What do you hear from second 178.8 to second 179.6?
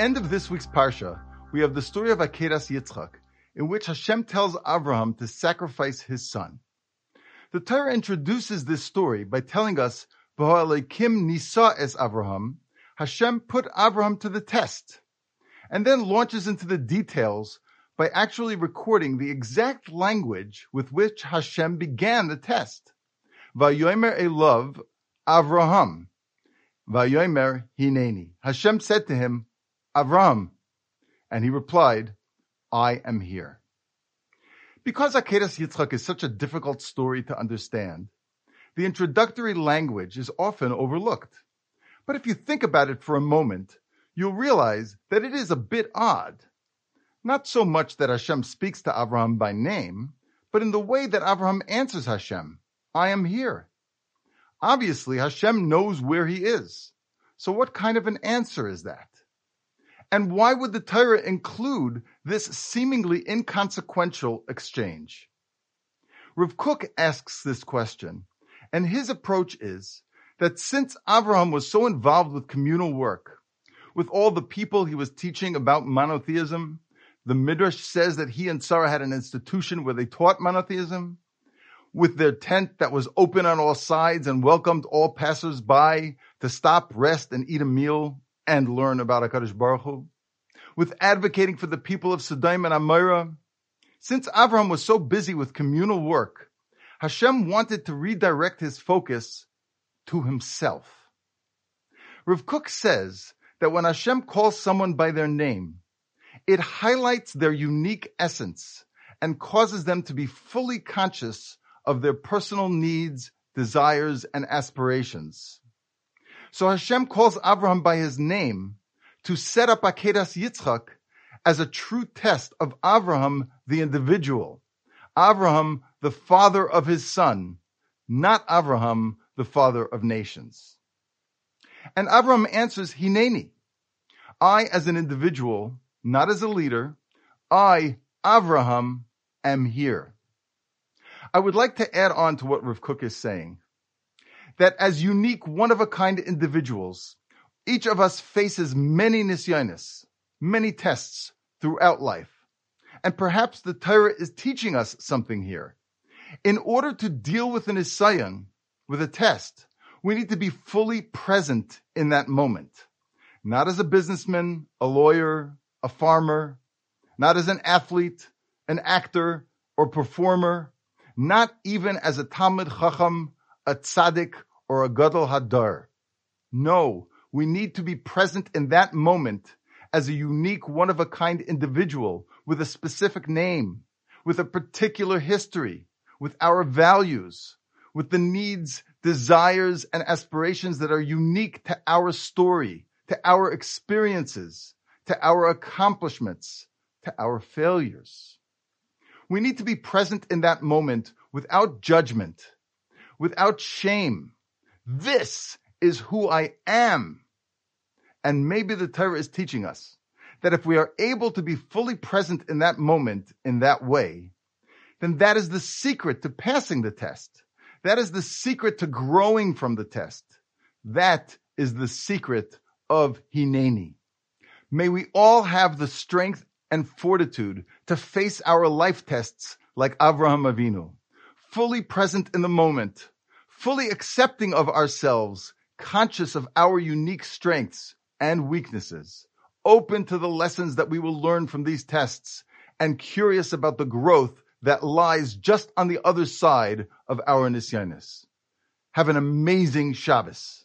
moment